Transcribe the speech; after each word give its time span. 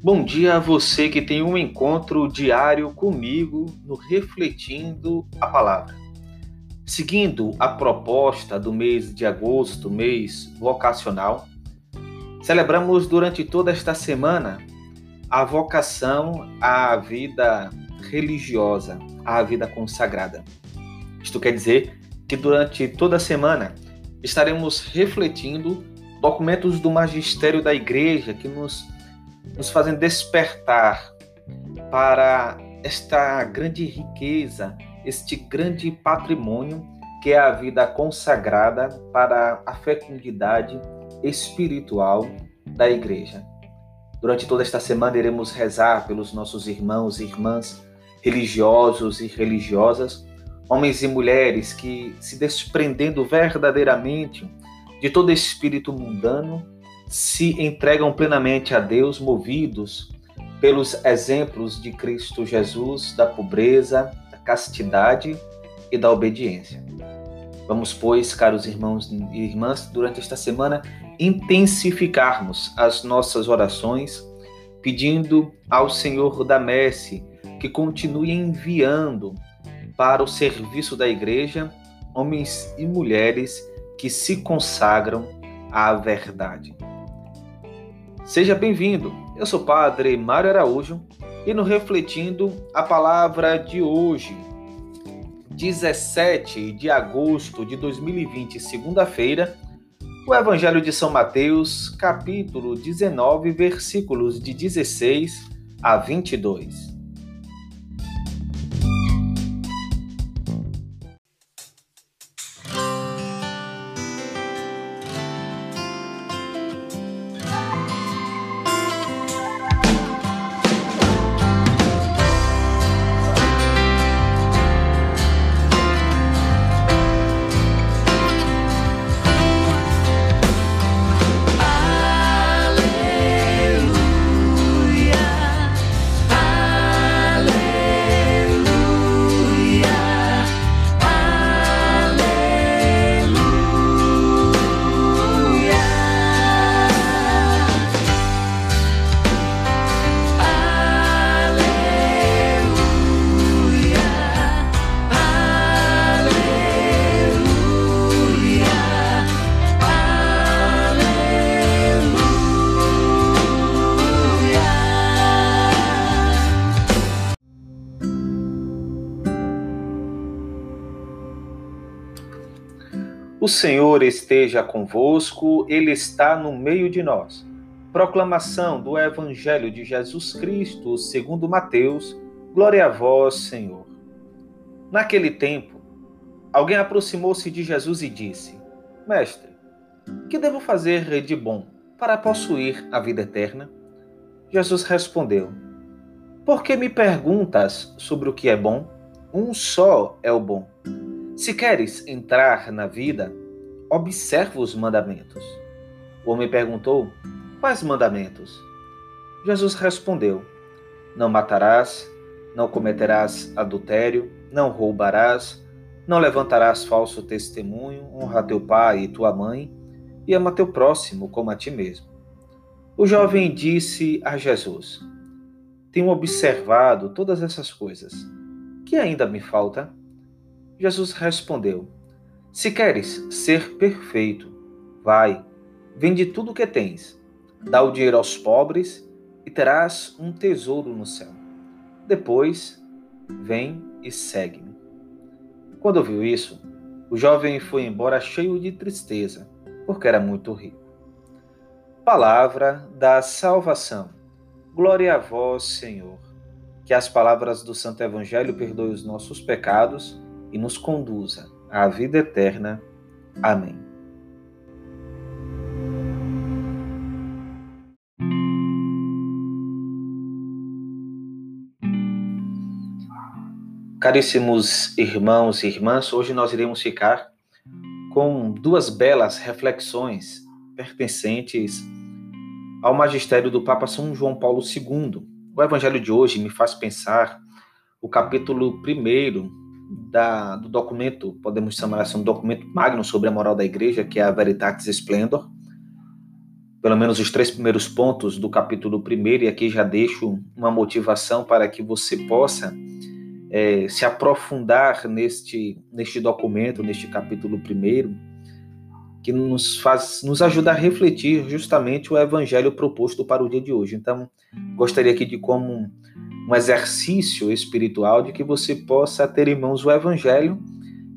Bom 0.00 0.22
dia 0.22 0.54
a 0.54 0.58
você 0.60 1.08
que 1.08 1.20
tem 1.20 1.42
um 1.42 1.58
encontro 1.58 2.28
diário 2.28 2.94
comigo 2.94 3.66
no 3.84 3.96
Refletindo 3.96 5.26
a 5.40 5.48
Palavra. 5.48 5.92
Seguindo 6.86 7.50
a 7.58 7.66
proposta 7.66 8.60
do 8.60 8.72
mês 8.72 9.12
de 9.12 9.26
agosto, 9.26 9.90
mês 9.90 10.48
vocacional, 10.56 11.48
celebramos 12.44 13.08
durante 13.08 13.42
toda 13.42 13.72
esta 13.72 13.92
semana 13.92 14.58
a 15.28 15.44
vocação 15.44 16.48
à 16.60 16.94
vida 16.94 17.68
religiosa, 18.08 19.00
à 19.24 19.42
vida 19.42 19.66
consagrada. 19.66 20.44
Isto 21.20 21.40
quer 21.40 21.52
dizer 21.52 21.98
que 22.28 22.36
durante 22.36 22.86
toda 22.86 23.16
a 23.16 23.20
semana 23.20 23.74
estaremos 24.22 24.78
refletindo 24.78 25.84
documentos 26.22 26.78
do 26.78 26.88
magistério 26.88 27.60
da 27.60 27.74
igreja 27.74 28.32
que 28.32 28.46
nos 28.46 28.86
nos 29.56 29.70
fazem 29.70 29.94
despertar 29.94 31.12
para 31.90 32.56
esta 32.82 33.42
grande 33.44 33.84
riqueza, 33.84 34.76
este 35.04 35.36
grande 35.36 35.90
patrimônio 35.90 36.86
que 37.22 37.32
é 37.32 37.38
a 37.38 37.50
vida 37.50 37.86
consagrada 37.86 38.88
para 39.12 39.60
a 39.66 39.74
fecundidade 39.74 40.80
espiritual 41.22 42.26
da 42.66 42.88
igreja. 42.88 43.44
Durante 44.20 44.46
toda 44.46 44.62
esta 44.62 44.80
semana 44.80 45.16
iremos 45.16 45.52
rezar 45.52 46.06
pelos 46.06 46.32
nossos 46.32 46.68
irmãos 46.68 47.20
e 47.20 47.24
irmãs 47.24 47.82
religiosos 48.22 49.20
e 49.20 49.26
religiosas, 49.26 50.26
homens 50.68 51.02
e 51.02 51.08
mulheres 51.08 51.72
que 51.72 52.14
se 52.20 52.36
desprendendo 52.36 53.24
verdadeiramente 53.24 54.48
de 55.00 55.08
todo 55.08 55.30
espírito 55.30 55.92
mundano, 55.92 56.66
se 57.08 57.60
entregam 57.60 58.12
plenamente 58.12 58.74
a 58.74 58.80
Deus, 58.80 59.18
movidos 59.18 60.10
pelos 60.60 61.04
exemplos 61.04 61.80
de 61.80 61.92
Cristo 61.92 62.44
Jesus, 62.44 63.14
da 63.16 63.26
pobreza, 63.26 64.12
da 64.30 64.38
castidade 64.38 65.36
e 65.90 65.96
da 65.96 66.10
obediência. 66.10 66.84
Vamos, 67.66 67.92
pois, 67.92 68.34
caros 68.34 68.66
irmãos 68.66 69.10
e 69.10 69.38
irmãs, 69.38 69.86
durante 69.92 70.20
esta 70.20 70.36
semana, 70.36 70.82
intensificarmos 71.18 72.72
as 72.76 73.04
nossas 73.04 73.48
orações, 73.48 74.22
pedindo 74.82 75.52
ao 75.68 75.90
Senhor 75.90 76.44
da 76.44 76.58
Messe 76.58 77.24
que 77.60 77.68
continue 77.68 78.30
enviando 78.30 79.34
para 79.96 80.22
o 80.22 80.28
serviço 80.28 80.96
da 80.96 81.08
igreja 81.08 81.72
homens 82.14 82.72
e 82.78 82.86
mulheres 82.86 83.60
que 83.98 84.08
se 84.08 84.38
consagram 84.38 85.28
à 85.70 85.92
verdade. 85.94 86.74
Seja 88.28 88.54
bem-vindo. 88.54 89.10
Eu 89.38 89.46
sou 89.46 89.62
o 89.62 89.64
Padre 89.64 90.14
Mário 90.14 90.50
Araújo 90.50 91.00
e 91.46 91.54
no 91.54 91.62
Refletindo 91.62 92.52
a 92.74 92.82
Palavra 92.82 93.56
de 93.56 93.80
hoje, 93.80 94.36
17 95.50 96.72
de 96.72 96.90
agosto 96.90 97.64
de 97.64 97.74
2020, 97.74 98.60
segunda-feira, 98.60 99.56
o 100.26 100.34
Evangelho 100.34 100.82
de 100.82 100.92
São 100.92 101.08
Mateus, 101.08 101.88
capítulo 101.88 102.74
19, 102.74 103.50
versículos 103.50 104.38
de 104.38 104.52
16 104.52 105.48
a 105.82 105.96
22. 105.96 106.97
Senhor 173.58 174.04
esteja 174.04 174.62
convosco, 174.62 175.66
Ele 175.68 175.90
está 175.90 176.36
no 176.36 176.56
meio 176.56 176.88
de 176.88 177.02
nós. 177.02 177.44
Proclamação 177.92 178.80
do 178.80 178.96
Evangelho 178.96 179.68
de 179.68 179.84
Jesus 179.84 180.32
Cristo, 180.32 180.96
segundo 180.96 181.48
Mateus. 181.48 182.16
Glória 182.54 182.86
a 182.86 182.88
vós, 182.88 183.34
Senhor. 183.34 183.84
Naquele 184.92 185.32
tempo, 185.32 185.80
alguém 186.52 186.76
aproximou-se 186.76 187.50
de 187.50 187.64
Jesus 187.64 188.00
e 188.00 188.08
disse: 188.08 188.56
Mestre, 189.08 189.50
que 190.30 190.38
devo 190.38 190.60
fazer 190.60 191.20
de 191.20 191.34
bom 191.34 191.66
para 191.98 192.16
possuir 192.16 192.86
a 192.92 193.00
vida 193.00 193.22
eterna? 193.22 193.68
Jesus 194.52 194.84
respondeu: 194.84 195.50
Por 196.44 196.62
que 196.62 196.76
me 196.76 196.88
perguntas 196.88 197.92
sobre 197.98 198.28
o 198.28 198.32
que 198.32 198.48
é 198.48 198.56
bom? 198.56 198.86
Um 199.34 199.52
só 199.52 200.16
é 200.22 200.30
o 200.30 200.38
bom. 200.38 200.70
Se 201.36 201.54
queres 201.54 202.06
entrar 202.06 202.70
na 202.70 202.86
vida, 202.86 203.32
observa 203.90 204.60
os 204.60 204.74
mandamentos. 204.74 205.42
O 206.24 206.32
homem 206.32 206.50
perguntou: 206.50 207.10
Quais 207.60 207.82
mandamentos? 207.82 208.60
Jesus 209.44 209.74
respondeu: 209.74 210.44
Não 211.16 211.28
matarás, 211.28 212.08
não 212.54 212.68
cometerás 212.68 213.52
adultério, 213.56 214.30
não 214.52 214.70
roubarás, 214.70 215.62
não 216.06 216.18
levantarás 216.18 216.84
falso 216.84 217.22
testemunho, 217.22 218.04
honra 218.14 218.42
teu 218.42 218.60
pai 218.60 219.04
e 219.04 219.08
tua 219.08 219.32
mãe, 219.34 219.72
e 220.26 220.34
ama 220.34 220.52
teu 220.52 220.66
próximo 220.66 221.28
como 221.28 221.50
a 221.50 221.56
ti 221.56 221.70
mesmo. 221.70 222.06
O 222.96 223.06
jovem 223.06 223.54
disse 223.54 224.20
a 224.24 224.36
Jesus: 224.36 225.00
Tenho 225.92 226.08
observado 226.08 227.10
todas 227.10 227.42
essas 227.42 227.72
coisas. 227.72 228.12
Que 228.84 228.96
ainda 228.96 229.26
me 229.26 229.40
falta? 229.40 229.92
Jesus 230.78 231.12
respondeu: 231.12 231.88
Se 232.52 232.70
queres 232.70 233.26
ser 233.30 233.76
perfeito, 233.76 234.50
vai, 235.04 235.44
vende 235.94 236.26
tudo 236.26 236.50
o 236.50 236.54
que 236.54 236.66
tens, 236.66 237.20
dá 237.62 237.82
o 237.82 237.92
dinheiro 237.92 238.16
aos 238.16 238.36
pobres 238.36 239.06
e 239.44 239.50
terás 239.50 240.16
um 240.18 240.32
tesouro 240.32 240.90
no 240.90 241.04
céu. 241.04 241.30
Depois, 242.06 242.82
vem 243.28 243.84
e 244.02 244.10
segue-me. 244.10 244.74
Quando 245.78 245.98
ouviu 245.98 246.24
isso, 246.24 246.60
o 247.10 247.16
jovem 247.16 247.60
foi 247.60 247.84
embora 247.84 248.18
cheio 248.18 248.58
de 248.58 248.72
tristeza, 248.72 249.48
porque 249.86 250.08
era 250.08 250.18
muito 250.18 250.52
rico. 250.52 250.80
Palavra 252.04 252.88
da 252.98 253.20
salvação. 253.20 254.08
Glória 254.74 255.14
a 255.14 255.18
vós, 255.18 255.64
Senhor. 255.64 256.18
Que 256.86 256.94
as 256.94 257.08
palavras 257.08 257.62
do 257.62 257.74
Santo 257.74 258.02
Evangelho 258.02 258.54
perdoem 258.54 258.92
os 258.92 259.04
nossos 259.04 259.38
pecados 259.38 260.18
e 260.50 260.56
nos 260.56 260.78
conduza 260.78 261.57
à 261.70 261.88
vida 261.88 262.18
eterna. 262.18 262.82
Amém. 263.42 263.88
Caríssimos 274.00 274.96
irmãos 274.96 275.64
e 275.64 275.66
irmãs, 275.66 276.12
hoje 276.12 276.32
nós 276.32 276.52
iremos 276.52 276.80
ficar 276.80 277.32
com 278.12 278.52
duas 278.52 278.88
belas 278.88 279.38
reflexões 279.38 280.42
pertencentes 280.76 281.82
ao 282.80 282.94
magistério 282.94 283.50
do 283.50 283.62
Papa 283.62 283.88
São 283.88 284.14
João 284.14 284.36
Paulo 284.36 284.62
II. 284.62 285.26
O 285.54 285.62
evangelho 285.62 286.00
de 286.00 286.12
hoje 286.12 286.38
me 286.38 286.48
faz 286.48 286.74
pensar 286.74 287.40
o 288.00 288.08
capítulo 288.08 288.80
1 288.86 289.67
da, 289.88 290.56
do 290.56 290.68
documento, 290.68 291.32
podemos 291.42 291.74
chamar 291.74 292.02
assim, 292.02 292.18
um 292.18 292.22
documento 292.22 292.66
magno 292.68 293.02
sobre 293.02 293.28
a 293.28 293.32
moral 293.32 293.54
da 293.54 293.64
igreja, 293.64 294.04
que 294.04 294.20
é 294.20 294.22
a 294.22 294.30
Veritatis 294.30 294.86
Splendor, 294.86 295.48
pelo 296.82 296.96
menos 296.96 297.18
os 297.18 297.30
três 297.30 297.50
primeiros 297.50 297.88
pontos 297.88 298.38
do 298.38 298.48
capítulo 298.48 299.02
1, 299.04 299.44
e 299.44 299.48
aqui 299.48 299.68
já 299.68 299.82
deixo 299.82 300.38
uma 300.56 300.70
motivação 300.70 301.44
para 301.44 301.66
que 301.68 301.82
você 301.82 302.16
possa 302.16 302.74
é, 303.50 303.88
se 303.88 304.04
aprofundar 304.04 305.08
neste, 305.08 305.78
neste 305.92 306.20
documento, 306.20 306.82
neste 306.82 307.06
capítulo 307.08 307.56
1, 307.56 308.28
que 309.22 309.32
nos 309.32 309.80
faz 309.80 310.22
nos 310.22 310.40
ajuda 310.40 310.70
a 310.70 310.74
refletir 310.74 311.48
justamente 311.48 312.12
o 312.12 312.18
evangelho 312.18 312.72
proposto 312.72 313.24
para 313.24 313.42
o 313.42 313.48
dia 313.48 313.60
de 313.60 313.72
hoje. 313.72 313.96
Então, 313.96 314.30
gostaria 314.76 315.12
aqui 315.12 315.24
de 315.24 315.38
como 315.38 315.90
um 316.48 316.54
exercício 316.54 317.52
espiritual 317.52 318.22
de 318.22 318.32
que 318.32 318.42
você 318.42 318.74
possa 318.74 319.28
ter 319.28 319.48
em 319.48 319.60
mãos 319.60 319.84
o 319.84 319.90
evangelho 319.90 320.58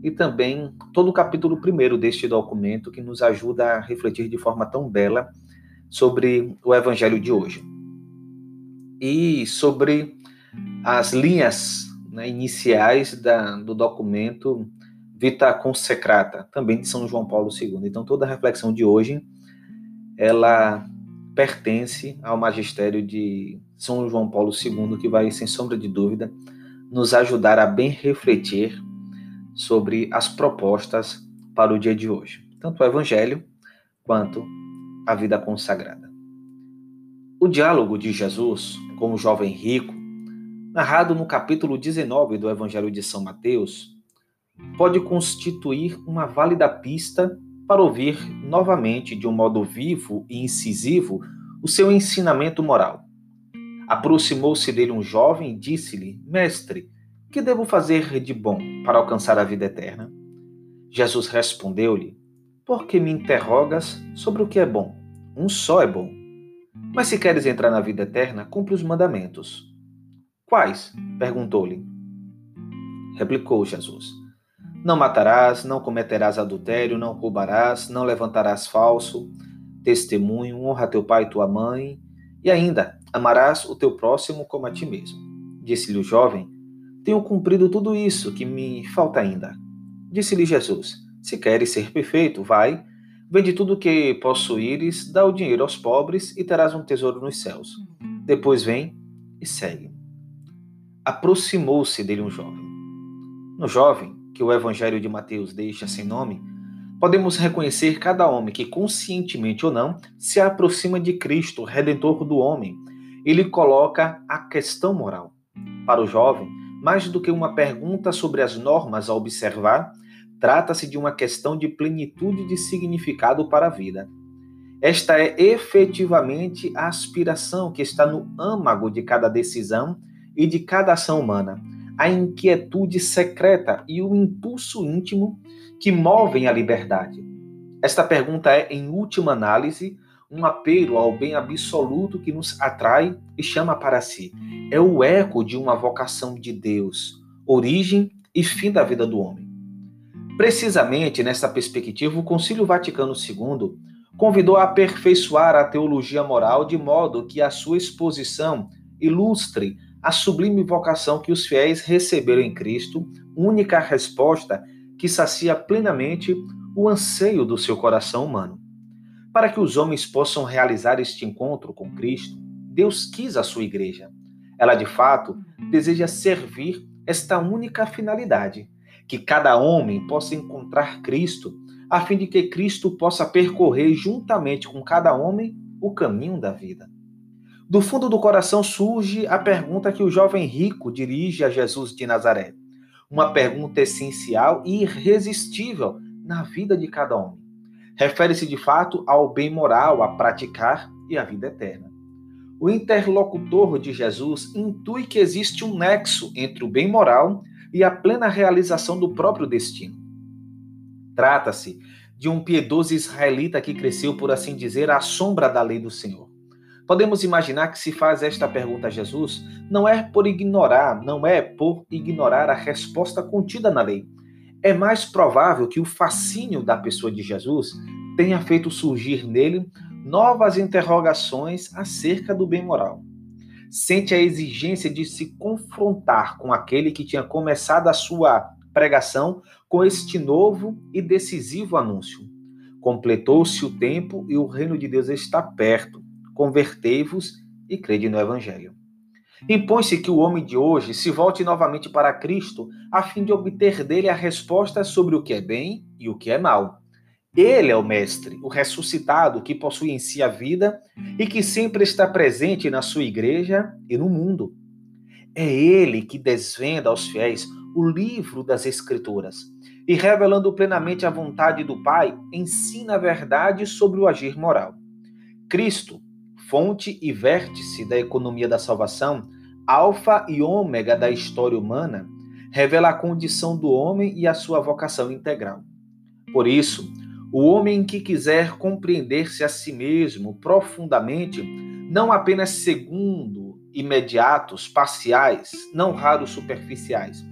e 0.04 0.12
também 0.12 0.74
todo 0.92 1.08
o 1.08 1.14
capítulo 1.14 1.58
1 1.58 1.98
deste 1.98 2.28
documento 2.28 2.92
que 2.92 3.02
nos 3.02 3.22
ajuda 3.22 3.76
a 3.76 3.80
refletir 3.80 4.28
de 4.28 4.38
forma 4.38 4.66
tão 4.66 4.90
bela 4.90 5.30
sobre 5.90 6.58
o 6.66 6.76
evangelho 6.76 7.18
de 7.18 7.32
hoje. 7.32 7.64
E 9.00 9.48
sobre 9.48 10.18
as 10.84 11.14
linhas 11.14 11.86
né, 12.12 12.28
iniciais 12.28 13.20
da, 13.22 13.56
do 13.56 13.74
documento 13.74 14.68
Vita 15.16 15.54
Consecrata, 15.54 16.46
também 16.52 16.82
de 16.82 16.90
São 16.90 17.08
João 17.08 17.26
Paulo 17.26 17.50
II. 17.50 17.80
Então, 17.86 18.04
toda 18.04 18.26
a 18.26 18.30
reflexão 18.30 18.74
de 18.74 18.84
hoje, 18.84 19.24
ela 20.18 20.86
pertence 21.36 22.20
ao 22.22 22.38
magistério 22.38 23.02
de 23.02 23.60
São 23.78 24.10
João 24.10 24.30
Paulo 24.30 24.52
II, 24.52 24.98
que 24.98 25.08
vai, 25.08 25.32
sem 25.32 25.48
sombra 25.48 25.78
de 25.78 25.88
dúvida, 25.88 26.32
nos 26.92 27.14
ajudar 27.14 27.58
a 27.58 27.66
bem 27.66 27.90
refletir 27.90 28.82
sobre 29.54 30.10
as 30.12 30.28
propostas 30.28 31.26
para 31.56 31.74
o 31.74 31.80
dia 31.80 31.96
de 31.96 32.10
hoje, 32.10 32.46
tanto 32.60 32.82
o 32.82 32.86
Evangelho 32.86 33.44
quanto 34.04 34.46
a 35.08 35.16
vida 35.16 35.38
consagrada. 35.38 36.10
O 37.40 37.48
diálogo 37.48 37.98
de 37.98 38.12
Jesus 38.12 38.78
com 38.98 39.14
o 39.14 39.18
jovem 39.18 39.52
rico, 39.52 39.94
narrado 40.72 41.16
no 41.16 41.26
capítulo 41.26 41.78
19 41.78 42.38
do 42.38 42.50
Evangelho 42.50 42.92
de 42.92 43.02
São 43.02 43.24
Mateus, 43.24 43.98
pode 44.78 45.00
constituir 45.00 45.98
uma 46.08 46.26
válida 46.26 46.70
pista 46.70 47.38
para 47.72 47.82
ouvir 47.82 48.18
novamente, 48.44 49.16
de 49.16 49.26
um 49.26 49.32
modo 49.32 49.64
vivo 49.64 50.26
e 50.30 50.44
incisivo, 50.44 51.22
o 51.64 51.70
seu 51.70 51.90
ensinamento 51.90 52.62
moral. 52.62 53.06
Aproximou-se 53.88 54.70
dele 54.74 54.92
um 54.92 55.02
jovem 55.02 55.54
e 55.54 55.58
disse-lhe: 55.58 56.22
Mestre, 56.28 56.90
que 57.32 57.42
devo 57.42 57.64
fazer 57.64 58.20
de 58.20 58.34
bom 58.34 58.60
para 58.84 58.98
alcançar 58.98 59.40
a 59.40 59.46
vida 59.46 59.64
eterna? 59.68 60.12
Jesus 60.90 61.30
respondeu-lhe: 61.30 62.18
Por 62.66 62.88
que 62.88 63.00
me 63.00 63.10
interrogas 63.10 64.04
sobre 64.16 64.44
o 64.44 64.50
que 64.50 64.60
é 64.60 64.66
bom? 64.66 64.94
Um 65.34 65.48
só 65.48 65.82
é 65.82 65.88
bom. 65.88 66.12
Mas 66.94 67.08
se 67.08 67.18
queres 67.18 67.46
entrar 67.46 67.72
na 67.72 67.80
vida 67.80 68.04
eterna, 68.04 68.44
cumpre 68.44 68.74
os 68.74 68.84
mandamentos. 68.84 69.66
Quais? 70.46 70.94
perguntou-lhe. 71.18 71.82
Replicou 73.18 73.64
Jesus: 73.66 74.21
Não 74.84 74.96
matarás, 74.96 75.64
não 75.64 75.80
cometerás 75.80 76.38
adultério, 76.38 76.98
não 76.98 77.14
roubarás, 77.14 77.90
não 77.90 78.04
levantarás 78.04 78.68
falso 78.68 79.30
testemunho, 79.84 80.62
honra 80.62 80.88
teu 80.88 81.04
pai 81.04 81.24
e 81.24 81.30
tua 81.30 81.48
mãe, 81.48 82.00
e 82.44 82.52
ainda 82.52 83.00
amarás 83.12 83.66
o 83.66 83.76
teu 83.76 83.96
próximo 83.96 84.46
como 84.46 84.68
a 84.68 84.72
ti 84.72 84.86
mesmo. 84.86 85.18
Disse-lhe 85.64 85.98
o 85.98 86.04
jovem: 86.04 86.48
Tenho 87.04 87.22
cumprido 87.24 87.70
tudo 87.70 87.96
isso, 87.96 88.32
que 88.32 88.46
me 88.46 88.86
falta 88.90 89.20
ainda. 89.20 89.56
Disse-lhe 90.12 90.46
Jesus: 90.46 90.98
Se 91.22 91.38
queres 91.38 91.72
ser 91.72 91.92
perfeito, 91.92 92.44
vai, 92.44 92.84
vende 93.30 93.54
tudo 93.54 93.74
o 93.74 93.78
que 93.78 94.14
possuíres, 94.16 95.12
dá 95.12 95.26
o 95.26 95.32
dinheiro 95.32 95.64
aos 95.64 95.78
pobres 95.78 96.36
e 96.38 96.44
terás 96.44 96.76
um 96.76 96.84
tesouro 96.84 97.20
nos 97.20 97.42
céus. 97.42 97.76
Depois 98.24 98.64
vem 98.64 98.96
e 99.40 99.46
segue 99.48 100.02
aproximou-se 101.04 102.04
dele 102.04 102.22
um 102.22 102.30
jovem. 102.30 102.64
No 103.58 103.68
jovem, 103.68 104.16
que 104.34 104.44
o 104.44 104.52
Evangelho 104.52 105.00
de 105.00 105.10
Mateus 105.10 105.54
deixa 105.54 105.88
sem 105.88 106.06
nome, 106.06 106.42
podemos 107.00 107.38
reconhecer 107.38 108.00
cada 108.00 108.30
homem 108.30 108.54
que, 108.54 108.66
conscientemente 108.66 109.66
ou 109.66 109.72
não, 109.72 109.98
se 110.18 110.40
aproxima 110.40 111.00
de 111.00 111.14
Cristo, 111.14 111.64
redentor 111.64 112.24
do 112.24 112.38
homem. 112.38 112.76
Ele 113.26 113.46
coloca 113.46 114.22
a 114.30 114.40
questão 114.40 114.94
moral. 114.94 115.34
Para 115.86 116.02
o 116.02 116.08
jovem, 116.08 116.48
mais 116.82 117.08
do 117.08 117.22
que 117.22 117.32
uma 117.32 117.56
pergunta 117.56 118.12
sobre 118.12 118.42
as 118.42 118.58
normas 118.58 119.10
a 119.10 119.14
observar, 119.14 119.92
trata-se 120.40 120.88
de 120.88 120.98
uma 120.98 121.12
questão 121.12 121.58
de 121.58 121.68
plenitude 121.68 122.48
de 122.48 122.58
significado 122.58 123.48
para 123.48 123.68
a 123.68 123.70
vida. 123.70 124.10
Esta 124.82 125.20
é 125.20 125.36
efetivamente 125.40 126.72
a 126.76 126.88
aspiração 126.88 127.72
que 127.72 127.84
está 127.84 128.06
no 128.08 128.28
âmago 128.40 128.90
de 128.90 129.04
cada 129.04 129.30
decisão 129.30 130.00
e 130.36 130.48
de 130.48 130.60
cada 130.60 130.94
ação 130.94 131.20
humana, 131.20 131.62
a 132.02 132.10
inquietude 132.10 133.00
secreta 133.00 133.84
e 133.88 134.02
o 134.02 134.16
impulso 134.16 134.84
íntimo 134.84 135.40
que 135.80 135.92
movem 135.92 136.48
a 136.48 136.52
liberdade. 136.52 137.24
Esta 137.80 138.04
pergunta 138.04 138.50
é, 138.50 138.68
em 138.72 138.90
última 138.90 139.34
análise, 139.34 140.00
um 140.32 140.44
apelo 140.44 140.98
ao 140.98 141.16
bem 141.16 141.36
absoluto 141.36 142.18
que 142.18 142.32
nos 142.32 142.60
atrai 142.60 143.16
e 143.38 143.44
chama 143.44 143.76
para 143.76 144.02
si. 144.02 144.32
É 144.72 144.80
o 144.80 145.04
eco 145.04 145.44
de 145.44 145.56
uma 145.56 145.76
vocação 145.76 146.34
de 146.34 146.52
Deus, 146.52 147.22
origem 147.46 148.10
e 148.34 148.44
fim 148.44 148.72
da 148.72 148.84
vida 148.84 149.06
do 149.06 149.20
homem. 149.20 149.48
Precisamente 150.38 151.22
nessa 151.22 151.48
perspectiva, 151.48 152.18
o 152.20 152.24
Concílio 152.24 152.66
Vaticano 152.66 153.14
II 153.14 153.78
convidou 154.18 154.58
a 154.58 154.64
aperfeiçoar 154.64 155.54
a 155.54 155.66
teologia 155.66 156.24
moral 156.24 156.66
de 156.66 156.80
modo 156.80 157.28
que 157.28 157.40
a 157.40 157.52
sua 157.52 157.78
exposição 157.78 158.70
ilustre 159.00 159.78
a 160.02 160.12
sublime 160.12 160.64
vocação 160.64 161.22
que 161.22 161.32
os 161.32 161.46
fiéis 161.46 161.82
receberam 161.82 162.42
em 162.42 162.54
Cristo, 162.54 163.08
única 163.36 163.80
resposta 163.80 164.64
que 164.98 165.08
sacia 165.08 165.56
plenamente 165.56 166.36
o 166.76 166.90
anseio 166.90 167.46
do 167.46 167.58
seu 167.58 167.78
coração 167.78 168.26
humano. 168.26 168.60
Para 169.34 169.50
que 169.50 169.60
os 169.60 169.78
homens 169.78 170.06
possam 170.06 170.44
realizar 170.44 171.00
este 171.00 171.26
encontro 171.26 171.74
com 171.74 171.94
Cristo, 171.96 172.36
Deus 172.74 173.06
quis 173.06 173.38
a 173.38 173.44
sua 173.44 173.64
igreja. 173.64 174.10
Ela, 174.60 174.76
de 174.76 174.86
fato, 174.86 175.36
deseja 175.70 176.08
servir 176.08 176.86
esta 177.06 177.40
única 177.40 177.86
finalidade: 177.86 178.70
que 179.08 179.20
cada 179.20 179.56
homem 179.58 180.06
possa 180.08 180.36
encontrar 180.36 181.02
Cristo, 181.02 181.54
a 181.90 182.02
fim 182.02 182.18
de 182.18 182.28
que 182.28 182.48
Cristo 182.48 182.98
possa 182.98 183.26
percorrer 183.26 183.94
juntamente 183.94 184.68
com 184.68 184.82
cada 184.84 185.14
homem 185.14 185.56
o 185.82 185.94
caminho 185.94 186.40
da 186.40 186.52
vida. 186.52 186.90
Do 187.72 187.80
fundo 187.80 188.10
do 188.10 188.20
coração 188.20 188.62
surge 188.62 189.26
a 189.28 189.40
pergunta 189.40 189.94
que 189.94 190.04
o 190.04 190.10
jovem 190.10 190.46
rico 190.46 190.92
dirige 190.92 191.42
a 191.42 191.50
Jesus 191.50 191.96
de 191.96 192.06
Nazaré. 192.06 192.54
Uma 193.10 193.32
pergunta 193.32 193.80
essencial 193.80 194.62
e 194.66 194.82
irresistível 194.82 195.98
na 196.26 196.44
vida 196.44 196.76
de 196.76 196.90
cada 196.90 197.16
homem. 197.16 197.40
Refere-se 197.96 198.46
de 198.46 198.58
fato 198.58 199.06
ao 199.08 199.34
bem 199.34 199.50
moral 199.50 200.04
a 200.04 200.18
praticar 200.18 200.92
e 201.10 201.18
à 201.18 201.24
vida 201.24 201.48
eterna. 201.48 201.90
O 202.60 202.70
interlocutor 202.70 203.80
de 203.80 203.94
Jesus 203.94 204.54
intui 204.54 205.06
que 205.06 205.18
existe 205.18 205.64
um 205.64 205.78
nexo 205.78 206.30
entre 206.36 206.66
o 206.66 206.70
bem 206.70 206.92
moral 206.92 207.42
e 207.74 207.86
a 207.86 207.90
plena 207.90 208.28
realização 208.28 209.00
do 209.00 209.14
próprio 209.14 209.48
destino. 209.48 209.96
Trata-se 211.16 211.80
de 212.18 212.28
um 212.28 212.44
piedoso 212.44 212.94
israelita 212.94 213.62
que 213.62 213.74
cresceu, 213.74 214.18
por 214.18 214.30
assim 214.30 214.58
dizer, 214.58 214.92
à 214.92 215.00
sombra 215.00 215.48
da 215.48 215.62
lei 215.62 215.80
do 215.80 215.90
Senhor. 215.90 216.31
Podemos 216.88 217.24
imaginar 217.24 217.70
que 217.70 217.80
se 217.80 217.92
faz 217.92 218.24
esta 218.24 218.48
pergunta 218.48 218.88
a 218.88 218.90
Jesus 218.90 219.44
não 219.70 219.88
é 219.88 220.04
por 220.04 220.28
ignorar, 220.28 221.02
não 221.02 221.26
é 221.26 221.42
por 221.42 221.86
ignorar 221.90 222.50
a 222.50 222.54
resposta 222.54 223.24
contida 223.24 223.72
na 223.72 223.82
lei. 223.82 224.06
É 224.62 224.74
mais 224.74 225.06
provável 225.06 225.68
que 225.68 225.80
o 225.80 225.86
fascínio 225.86 226.62
da 226.62 226.78
pessoa 226.78 227.12
de 227.12 227.22
Jesus 227.22 227.72
tenha 228.18 228.40
feito 228.42 228.70
surgir 228.70 229.26
nele 229.26 229.66
novas 230.06 230.58
interrogações 230.58 231.74
acerca 231.76 232.36
do 232.36 232.46
bem 232.46 232.66
moral. 232.66 233.02
Sente 233.70 234.14
a 234.14 234.20
exigência 234.20 234.90
de 234.90 235.06
se 235.06 235.38
confrontar 235.38 236.38
com 236.38 236.52
aquele 236.52 236.92
que 236.92 237.06
tinha 237.06 237.24
começado 237.24 237.88
a 237.88 237.94
sua 237.94 238.50
pregação 238.74 239.42
com 239.70 239.84
este 239.84 240.20
novo 240.20 240.78
e 240.94 241.02
decisivo 241.02 241.78
anúncio. 241.78 242.20
Completou-se 242.82 243.64
o 243.64 243.78
tempo 243.78 244.26
e 244.28 244.38
o 244.38 244.46
reino 244.46 244.78
de 244.78 244.88
Deus 244.88 245.08
está 245.08 245.42
perto 245.42 246.04
convertei-vos 246.34 247.34
e 247.70 247.78
crede 247.78 248.10
no 248.10 248.20
Evangelho. 248.20 248.74
Impõe-se 249.50 249.98
que 250.00 250.12
o 250.12 250.18
homem 250.18 250.46
de 250.46 250.56
hoje 250.56 250.94
se 250.94 251.10
volte 251.10 251.44
novamente 251.44 251.90
para 251.90 252.14
Cristo, 252.14 252.70
a 252.92 253.02
fim 253.02 253.24
de 253.24 253.34
obter 253.34 253.84
dele 253.84 254.08
a 254.08 254.14
resposta 254.14 254.84
sobre 254.84 255.16
o 255.16 255.24
que 255.24 255.34
é 255.34 255.42
bem 255.42 255.84
e 256.00 256.08
o 256.08 256.18
que 256.18 256.30
é 256.30 256.38
mal. 256.38 256.80
Ele 257.36 257.72
é 257.72 257.76
o 257.76 257.84
Mestre, 257.84 258.38
o 258.44 258.50
ressuscitado 258.50 259.42
que 259.42 259.56
possui 259.56 259.92
em 259.92 260.00
si 260.00 260.22
a 260.22 260.28
vida 260.28 260.80
e 261.18 261.26
que 261.26 261.42
sempre 261.42 261.84
está 261.84 262.06
presente 262.06 262.70
na 262.70 262.82
sua 262.82 263.04
igreja 263.04 263.72
e 263.90 263.98
no 263.98 264.10
mundo. 264.10 264.54
É 265.34 265.50
ele 265.50 266.02
que 266.02 266.20
desvenda 266.20 266.90
aos 266.90 267.08
fiéis 267.08 267.48
o 267.74 267.88
livro 267.88 268.44
das 268.44 268.66
Escrituras 268.66 269.46
e, 269.88 269.96
revelando 269.96 270.54
plenamente 270.54 271.06
a 271.06 271.10
vontade 271.10 271.64
do 271.64 271.82
Pai, 271.82 272.14
ensina 272.34 272.96
a 272.96 272.98
verdade 272.98 273.66
sobre 273.66 274.02
o 274.02 274.08
agir 274.08 274.38
moral. 274.38 274.76
Cristo, 275.50 276.01
fonte 276.52 277.00
e 277.02 277.14
vértice 277.14 277.86
da 277.86 277.98
economia 277.98 278.46
da 278.46 278.60
salvação, 278.60 279.30
alfa 279.66 280.26
e 280.28 280.42
ômega 280.42 280.98
da 280.98 281.10
história 281.10 281.58
humana, 281.58 282.06
revela 282.52 282.90
a 282.90 282.94
condição 282.94 283.56
do 283.56 283.70
homem 283.70 284.20
e 284.20 284.28
a 284.28 284.34
sua 284.34 284.60
vocação 284.60 285.10
integral. 285.10 285.64
Por 286.34 286.46
isso, 286.46 286.92
o 287.32 287.46
homem 287.46 287.86
que 287.86 288.02
quiser 288.02 288.58
compreender-se 288.58 289.46
a 289.46 289.48
si 289.48 289.72
mesmo 289.72 290.36
profundamente, 290.42 291.42
não 291.90 292.12
apenas 292.12 292.50
segundo 292.50 293.58
imediatos, 293.74 294.68
parciais, 294.68 295.54
não 295.74 295.94
raros 295.94 296.32
superficiais, 296.32 297.26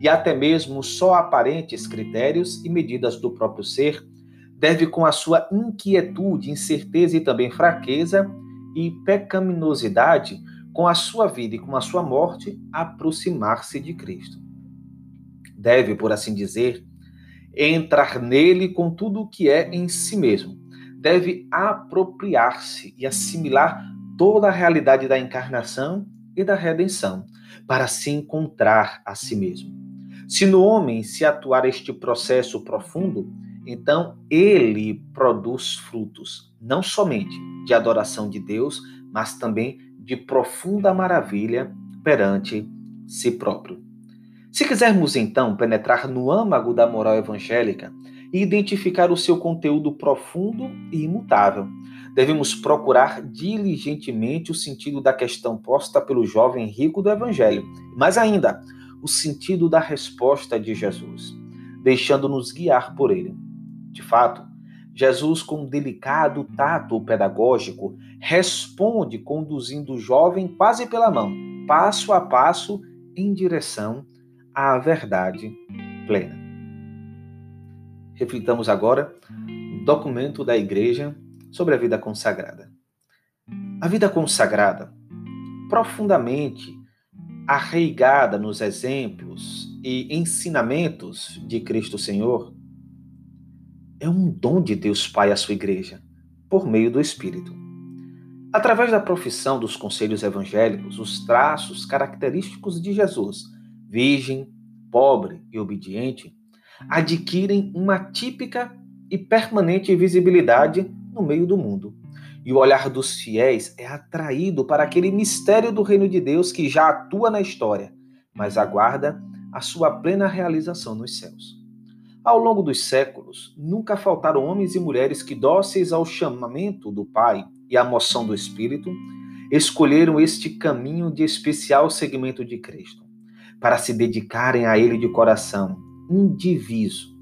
e 0.00 0.08
até 0.08 0.34
mesmo 0.34 0.82
só 0.82 1.14
aparentes 1.14 1.86
critérios 1.86 2.64
e 2.64 2.68
medidas 2.68 3.20
do 3.20 3.30
próprio 3.30 3.62
ser, 3.62 4.04
deve 4.56 4.88
com 4.88 5.06
a 5.06 5.12
sua 5.12 5.48
inquietude, 5.52 6.50
incerteza 6.50 7.16
e 7.16 7.20
também 7.20 7.52
fraqueza 7.52 8.28
e 8.74 8.90
pecaminosidade, 9.04 10.42
com 10.72 10.88
a 10.88 10.94
sua 10.94 11.26
vida 11.26 11.54
e 11.54 11.58
com 11.58 11.76
a 11.76 11.80
sua 11.80 12.02
morte, 12.02 12.60
aproximar-se 12.72 13.78
de 13.78 13.94
Cristo. 13.94 14.38
Deve, 15.56 15.94
por 15.94 16.12
assim 16.12 16.34
dizer, 16.34 16.84
entrar 17.56 18.20
nele 18.20 18.68
com 18.70 18.90
tudo 18.90 19.20
o 19.20 19.28
que 19.28 19.48
é 19.48 19.70
em 19.70 19.88
si 19.88 20.16
mesmo. 20.16 20.58
Deve 20.98 21.46
apropriar-se 21.50 22.94
e 22.98 23.06
assimilar 23.06 23.84
toda 24.18 24.48
a 24.48 24.50
realidade 24.50 25.06
da 25.06 25.18
encarnação 25.18 26.06
e 26.36 26.42
da 26.42 26.54
redenção, 26.54 27.24
para 27.66 27.86
se 27.86 28.10
encontrar 28.10 29.00
a 29.04 29.14
si 29.14 29.36
mesmo. 29.36 29.72
Se 30.28 30.46
no 30.46 30.62
homem 30.62 31.02
se 31.02 31.24
atuar 31.24 31.64
este 31.66 31.92
processo 31.92 32.64
profundo, 32.64 33.32
então 33.66 34.18
ele 34.30 35.02
produz 35.12 35.74
frutos, 35.76 36.52
não 36.60 36.82
somente 36.82 37.38
de 37.64 37.72
adoração 37.72 38.28
de 38.28 38.38
Deus, 38.38 38.82
mas 39.12 39.38
também 39.38 39.78
de 39.98 40.16
profunda 40.16 40.92
maravilha 40.92 41.72
perante 42.02 42.68
si 43.06 43.30
próprio. 43.32 43.82
Se 44.52 44.66
quisermos 44.66 45.16
então 45.16 45.56
penetrar 45.56 46.08
no 46.08 46.30
âmago 46.30 46.72
da 46.72 46.86
moral 46.86 47.16
evangélica 47.16 47.92
e 48.32 48.40
identificar 48.40 49.10
o 49.10 49.16
seu 49.16 49.38
conteúdo 49.38 49.92
profundo 49.92 50.70
e 50.92 51.02
imutável, 51.02 51.66
devemos 52.14 52.54
procurar 52.54 53.22
diligentemente 53.22 54.52
o 54.52 54.54
sentido 54.54 55.00
da 55.00 55.12
questão 55.12 55.56
posta 55.56 56.00
pelo 56.00 56.24
jovem 56.24 56.66
rico 56.66 57.02
do 57.02 57.10
evangelho, 57.10 57.64
mas 57.96 58.16
ainda 58.16 58.60
o 59.02 59.08
sentido 59.08 59.68
da 59.68 59.80
resposta 59.80 60.58
de 60.58 60.74
Jesus, 60.74 61.34
deixando-nos 61.82 62.52
guiar 62.52 62.94
por 62.94 63.10
ele. 63.10 63.43
De 63.94 64.02
fato, 64.02 64.44
Jesus, 64.92 65.40
com 65.40 65.62
um 65.62 65.68
delicado 65.68 66.42
tato 66.56 67.00
pedagógico, 67.00 67.96
responde 68.20 69.18
conduzindo 69.18 69.94
o 69.94 69.98
jovem 69.98 70.48
quase 70.48 70.86
pela 70.86 71.12
mão, 71.12 71.32
passo 71.66 72.12
a 72.12 72.20
passo, 72.20 72.82
em 73.16 73.32
direção 73.32 74.04
à 74.52 74.76
verdade 74.78 75.56
plena. 76.08 76.36
Reflitamos 78.14 78.68
agora 78.68 79.14
o 79.80 79.84
documento 79.84 80.44
da 80.44 80.56
Igreja 80.56 81.16
sobre 81.52 81.74
a 81.74 81.78
vida 81.78 81.96
consagrada. 81.96 82.68
A 83.80 83.86
vida 83.86 84.08
consagrada, 84.08 84.92
profundamente 85.70 86.74
arraigada 87.46 88.38
nos 88.38 88.60
exemplos 88.60 89.68
e 89.84 90.16
ensinamentos 90.16 91.40
de 91.46 91.60
Cristo 91.60 91.96
Senhor, 91.96 92.54
é 94.04 94.08
um 94.08 94.30
dom 94.30 94.60
de 94.60 94.74
Deus 94.74 95.08
Pai 95.08 95.32
à 95.32 95.36
sua 95.36 95.54
igreja, 95.54 96.02
por 96.50 96.66
meio 96.66 96.90
do 96.90 97.00
Espírito. 97.00 97.54
Através 98.52 98.90
da 98.90 99.00
profissão 99.00 99.58
dos 99.58 99.76
conselhos 99.76 100.22
evangélicos, 100.22 100.98
os 100.98 101.24
traços 101.24 101.86
característicos 101.86 102.80
de 102.82 102.92
Jesus, 102.92 103.44
virgem, 103.88 104.46
pobre 104.92 105.42
e 105.50 105.58
obediente, 105.58 106.36
adquirem 106.86 107.72
uma 107.74 107.98
típica 107.98 108.76
e 109.10 109.16
permanente 109.16 109.96
visibilidade 109.96 110.86
no 111.10 111.22
meio 111.22 111.46
do 111.46 111.56
mundo. 111.56 111.96
E 112.44 112.52
o 112.52 112.58
olhar 112.58 112.90
dos 112.90 113.14
fiéis 113.14 113.74
é 113.78 113.86
atraído 113.86 114.66
para 114.66 114.82
aquele 114.82 115.10
mistério 115.10 115.72
do 115.72 115.82
reino 115.82 116.06
de 116.06 116.20
Deus 116.20 116.52
que 116.52 116.68
já 116.68 116.90
atua 116.90 117.30
na 117.30 117.40
história, 117.40 117.90
mas 118.34 118.58
aguarda 118.58 119.18
a 119.50 119.62
sua 119.62 119.90
plena 120.02 120.26
realização 120.26 120.94
nos 120.94 121.18
céus. 121.18 121.63
Ao 122.24 122.38
longo 122.38 122.62
dos 122.62 122.82
séculos, 122.84 123.54
nunca 123.54 123.98
faltaram 123.98 124.46
homens 124.46 124.74
e 124.74 124.80
mulheres 124.80 125.22
que, 125.22 125.34
dóceis 125.34 125.92
ao 125.92 126.06
chamamento 126.06 126.90
do 126.90 127.04
Pai 127.04 127.44
e 127.68 127.76
à 127.76 127.84
moção 127.84 128.26
do 128.26 128.34
Espírito, 128.34 128.90
escolheram 129.52 130.18
este 130.18 130.48
caminho 130.48 131.10
de 131.12 131.22
especial 131.22 131.90
seguimento 131.90 132.42
de 132.42 132.56
Cristo, 132.56 133.04
para 133.60 133.76
se 133.76 133.92
dedicarem 133.92 134.64
a 134.64 134.78
Ele 134.78 134.96
de 134.96 135.06
coração, 135.10 135.76
indiviso. 136.10 137.14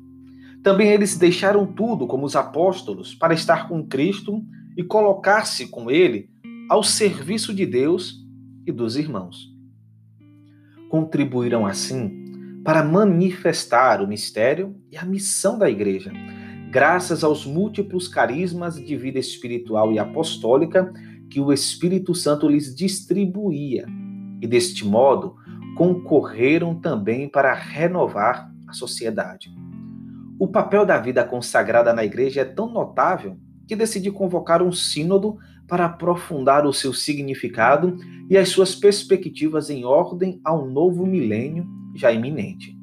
Também 0.62 0.90
eles 0.90 1.18
deixaram 1.18 1.66
tudo, 1.66 2.06
como 2.06 2.24
os 2.24 2.36
apóstolos, 2.36 3.12
para 3.12 3.34
estar 3.34 3.68
com 3.68 3.84
Cristo 3.84 4.40
e 4.76 4.84
colocar-se 4.84 5.66
com 5.66 5.90
Ele 5.90 6.30
ao 6.70 6.84
serviço 6.84 7.52
de 7.52 7.66
Deus 7.66 8.24
e 8.64 8.70
dos 8.70 8.96
irmãos. 8.96 9.52
Contribuíram 10.88 11.66
assim 11.66 12.21
para 12.64 12.82
manifestar 12.84 14.00
o 14.00 14.06
mistério 14.06 14.76
e 14.90 14.96
a 14.96 15.04
missão 15.04 15.58
da 15.58 15.68
igreja, 15.68 16.12
graças 16.70 17.24
aos 17.24 17.44
múltiplos 17.44 18.06
carismas 18.06 18.76
de 18.76 18.96
vida 18.96 19.18
espiritual 19.18 19.92
e 19.92 19.98
apostólica 19.98 20.92
que 21.28 21.40
o 21.40 21.52
Espírito 21.52 22.14
Santo 22.14 22.48
lhes 22.48 22.74
distribuía, 22.74 23.86
e 24.40 24.46
deste 24.46 24.86
modo 24.86 25.36
concorreram 25.76 26.74
também 26.74 27.28
para 27.28 27.52
renovar 27.54 28.50
a 28.68 28.72
sociedade. 28.72 29.52
O 30.38 30.46
papel 30.46 30.84
da 30.84 30.98
vida 30.98 31.24
consagrada 31.24 31.92
na 31.92 32.04
igreja 32.04 32.42
é 32.42 32.44
tão 32.44 32.70
notável 32.70 33.36
que 33.66 33.76
decidi 33.76 34.10
convocar 34.10 34.62
um 34.62 34.72
sínodo 34.72 35.38
para 35.72 35.86
aprofundar 35.86 36.66
o 36.66 36.72
seu 36.74 36.92
significado 36.92 37.96
e 38.28 38.36
as 38.36 38.50
suas 38.50 38.74
perspectivas 38.74 39.70
em 39.70 39.86
ordem 39.86 40.38
ao 40.44 40.66
novo 40.68 41.06
milênio 41.06 41.66
já 41.94 42.12
iminente. 42.12 42.76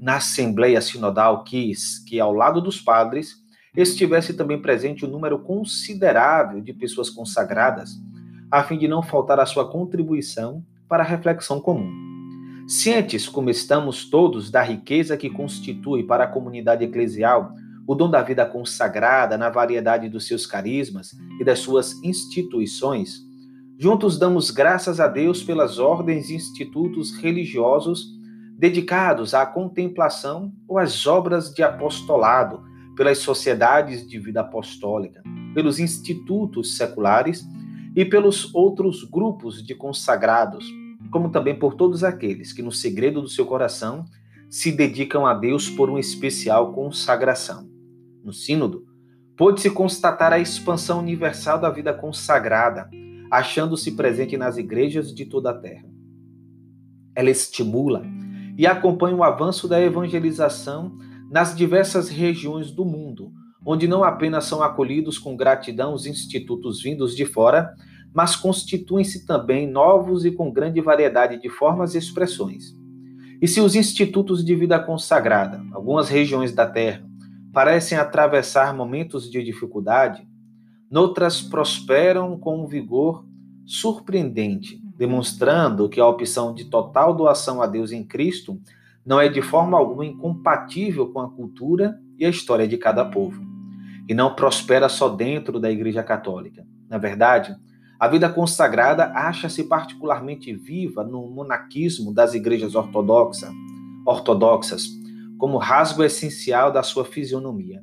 Na 0.00 0.18
Assembleia 0.18 0.80
Sinodal 0.80 1.42
quis 1.42 1.98
que, 1.98 2.20
ao 2.20 2.32
lado 2.32 2.60
dos 2.60 2.80
padres, 2.80 3.34
estivesse 3.76 4.34
também 4.34 4.62
presente 4.62 5.04
um 5.04 5.08
número 5.08 5.40
considerável 5.40 6.60
de 6.60 6.72
pessoas 6.72 7.10
consagradas, 7.10 8.00
a 8.48 8.62
fim 8.62 8.78
de 8.78 8.86
não 8.86 9.02
faltar 9.02 9.40
a 9.40 9.46
sua 9.46 9.68
contribuição 9.68 10.64
para 10.88 11.02
a 11.02 11.06
reflexão 11.06 11.60
comum. 11.60 11.90
Cientes 12.68 13.28
como 13.28 13.50
estamos 13.50 14.08
todos 14.08 14.52
da 14.52 14.62
riqueza 14.62 15.16
que 15.16 15.28
constitui 15.28 16.04
para 16.04 16.22
a 16.22 16.28
comunidade 16.28 16.84
eclesial 16.84 17.52
o 17.86 17.94
dom 17.94 18.10
da 18.10 18.22
vida 18.22 18.46
consagrada 18.46 19.36
na 19.36 19.50
variedade 19.50 20.08
dos 20.08 20.26
seus 20.26 20.46
carismas 20.46 21.12
e 21.40 21.44
das 21.44 21.58
suas 21.58 22.02
instituições, 22.02 23.20
juntos 23.78 24.18
damos 24.18 24.50
graças 24.50 25.00
a 25.00 25.08
Deus 25.08 25.42
pelas 25.42 25.78
ordens 25.78 26.30
e 26.30 26.34
institutos 26.34 27.16
religiosos 27.16 28.06
dedicados 28.58 29.32
à 29.32 29.46
contemplação 29.46 30.52
ou 30.68 30.78
às 30.78 31.06
obras 31.06 31.52
de 31.54 31.62
apostolado, 31.62 32.62
pelas 32.94 33.18
sociedades 33.18 34.06
de 34.06 34.18
vida 34.18 34.42
apostólica, 34.42 35.22
pelos 35.54 35.78
institutos 35.78 36.76
seculares 36.76 37.42
e 37.96 38.04
pelos 38.04 38.54
outros 38.54 39.02
grupos 39.04 39.64
de 39.64 39.74
consagrados, 39.74 40.66
como 41.10 41.30
também 41.30 41.58
por 41.58 41.74
todos 41.74 42.04
aqueles 42.04 42.52
que, 42.52 42.60
no 42.60 42.70
segredo 42.70 43.22
do 43.22 43.28
seu 43.28 43.46
coração, 43.46 44.04
se 44.50 44.72
dedicam 44.72 45.24
a 45.24 45.32
Deus 45.32 45.70
por 45.70 45.88
uma 45.88 46.00
especial 46.00 46.72
consagração. 46.72 47.70
No 48.24 48.32
Sínodo, 48.32 48.84
pôde-se 49.36 49.70
constatar 49.70 50.32
a 50.32 50.40
expansão 50.40 50.98
universal 50.98 51.60
da 51.60 51.70
vida 51.70 51.94
consagrada, 51.94 52.90
achando-se 53.30 53.92
presente 53.92 54.36
nas 54.36 54.56
igrejas 54.56 55.14
de 55.14 55.24
toda 55.24 55.50
a 55.50 55.54
terra. 55.54 55.88
Ela 57.14 57.30
estimula 57.30 58.02
e 58.58 58.66
acompanha 58.66 59.14
o 59.16 59.22
avanço 59.22 59.68
da 59.68 59.80
evangelização 59.80 60.98
nas 61.30 61.54
diversas 61.54 62.08
regiões 62.08 62.72
do 62.72 62.84
mundo, 62.84 63.32
onde 63.64 63.86
não 63.86 64.02
apenas 64.02 64.46
são 64.46 64.64
acolhidos 64.64 65.16
com 65.16 65.36
gratidão 65.36 65.94
os 65.94 66.06
institutos 66.06 66.82
vindos 66.82 67.14
de 67.14 67.24
fora, 67.24 67.72
mas 68.12 68.34
constituem-se 68.34 69.24
também 69.24 69.70
novos 69.70 70.24
e 70.24 70.32
com 70.32 70.52
grande 70.52 70.80
variedade 70.80 71.40
de 71.40 71.48
formas 71.48 71.94
e 71.94 71.98
expressões. 71.98 72.79
E 73.40 73.48
se 73.48 73.60
os 73.60 73.74
institutos 73.74 74.44
de 74.44 74.54
vida 74.54 74.78
consagrada, 74.78 75.64
algumas 75.72 76.08
regiões 76.08 76.52
da 76.52 76.66
terra, 76.66 77.02
parecem 77.52 77.96
atravessar 77.96 78.74
momentos 78.74 79.30
de 79.30 79.42
dificuldade, 79.42 80.28
noutras 80.90 81.40
prosperam 81.40 82.38
com 82.38 82.62
um 82.62 82.66
vigor 82.66 83.24
surpreendente, 83.64 84.78
demonstrando 84.96 85.88
que 85.88 86.00
a 86.00 86.06
opção 86.06 86.52
de 86.52 86.66
total 86.66 87.14
doação 87.14 87.62
a 87.62 87.66
Deus 87.66 87.92
em 87.92 88.04
Cristo 88.04 88.60
não 89.06 89.18
é 89.18 89.28
de 89.28 89.40
forma 89.40 89.78
alguma 89.78 90.04
incompatível 90.04 91.10
com 91.10 91.20
a 91.20 91.30
cultura 91.30 91.98
e 92.18 92.26
a 92.26 92.28
história 92.28 92.68
de 92.68 92.76
cada 92.76 93.04
povo. 93.06 93.42
E 94.06 94.12
não 94.12 94.34
prospera 94.34 94.88
só 94.88 95.08
dentro 95.08 95.58
da 95.58 95.70
Igreja 95.70 96.02
Católica, 96.02 96.66
Na 96.88 96.98
verdade, 96.98 97.56
a 98.00 98.08
vida 98.08 98.30
consagrada 98.30 99.12
acha-se 99.14 99.64
particularmente 99.64 100.54
viva 100.54 101.04
no 101.04 101.28
monaquismo 101.28 102.14
das 102.14 102.32
igrejas 102.32 102.74
ortodoxa, 102.74 103.52
ortodoxas, 104.06 104.86
como 105.36 105.58
rasgo 105.58 106.02
essencial 106.02 106.72
da 106.72 106.82
sua 106.82 107.04
fisionomia. 107.04 107.82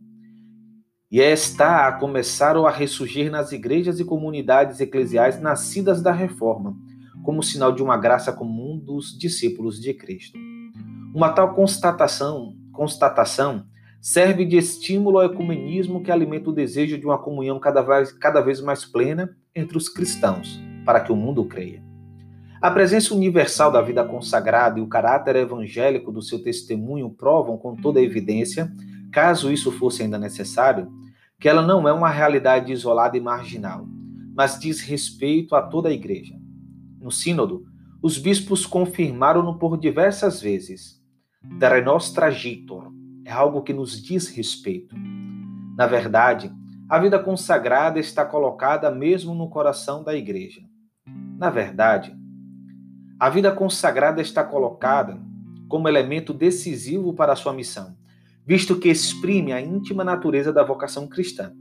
E 1.12 1.20
está 1.20 1.88
a 1.88 1.92
começar 1.92 2.58
ou 2.58 2.66
a 2.66 2.72
ressurgir 2.72 3.30
nas 3.30 3.52
igrejas 3.52 4.00
e 4.00 4.06
comunidades 4.06 4.80
eclesiais 4.80 5.40
nascidas 5.40 6.02
da 6.02 6.12
reforma, 6.12 6.76
como 7.24 7.44
sinal 7.44 7.72
de 7.72 7.84
uma 7.84 7.96
graça 7.96 8.34
comum 8.34 8.80
dos 8.80 9.16
discípulos 9.16 9.80
de 9.80 9.94
Cristo. 9.94 10.40
Uma 11.14 11.30
tal 11.30 11.54
constatação, 11.54 12.56
constatação 12.74 13.66
serve 14.02 14.46
de 14.46 14.58
estímulo 14.58 15.20
ao 15.20 15.26
ecumenismo 15.26 16.02
que 16.02 16.12
alimenta 16.12 16.50
o 16.50 16.54
desejo 16.54 16.98
de 16.98 17.06
uma 17.06 17.20
comunhão 17.20 17.60
cada 17.60 17.84
vez, 17.84 18.12
cada 18.12 18.42
vez 18.42 18.60
mais 18.62 18.84
plena 18.84 19.30
entre 19.58 19.78
os 19.78 19.90
cristãos, 19.90 20.62
para 20.86 21.00
que 21.00 21.12
o 21.12 21.16
mundo 21.16 21.44
creia. 21.46 21.84
A 22.62 22.72
presença 22.72 23.14
universal 23.14 23.72
da 23.72 23.82
vida 23.82 24.04
consagrada 24.04 24.80
e 24.80 24.82
o 24.82 24.88
caráter 24.88 25.36
evangélico 25.36 26.12
do 26.12 26.22
seu 26.22 26.42
testemunho 26.42 27.10
provam 27.10 27.58
com 27.58 27.76
toda 27.76 28.02
evidência, 28.02 28.72
caso 29.12 29.52
isso 29.52 29.72
fosse 29.72 30.04
ainda 30.04 30.18
necessário, 30.18 30.92
que 31.40 31.48
ela 31.48 31.62
não 31.62 31.88
é 31.88 31.94
uma 31.94 32.10
realidade 32.10 32.72
isolada 32.72 33.16
e 33.16 33.22
marginal, 33.22 33.88
mas 34.36 34.60
diz 34.60 34.82
respeito 34.82 35.56
a 35.56 35.62
toda 35.62 35.90
a 35.90 35.94
igreja. 35.94 36.36
No 37.00 37.12
Sínodo, 37.12 37.66
os 38.02 38.18
bispos 38.18 38.66
confirmaram-no 38.66 39.58
por 39.58 39.78
diversas 39.78 40.42
vezes. 40.42 41.02
Dare 41.60 41.82
nostra 41.82 42.28
agitor, 42.28 42.92
é 43.24 43.32
algo 43.32 43.62
que 43.62 43.74
nos 43.74 44.02
diz 44.02 44.30
respeito. 44.30 44.96
Na 45.76 45.86
verdade, 45.86 46.52
a 46.90 47.00
vida 47.00 47.20
consagrada 47.20 48.00
está 48.00 48.24
colocada 48.24 48.90
mesmo 48.90 49.36
no 49.36 49.50
coração 49.50 50.04
da 50.04 50.16
igreja. 50.16 50.62
Na 51.38 51.50
verdade, 51.50 52.16
a 53.20 53.30
vida 53.30 53.52
consagrada 53.52 54.22
está 54.22 54.42
colocada 54.42 55.20
como 55.68 55.90
elemento 55.90 56.34
decisivo 56.34 57.14
para 57.14 57.34
a 57.34 57.36
sua 57.36 57.52
missão, 57.52 57.98
visto 58.46 58.80
que 58.80 58.88
exprime 58.88 59.52
a 59.52 59.60
íntima 59.60 60.02
natureza 60.02 60.54
da 60.54 60.64
vocação 60.64 61.08
cristã 61.08 61.52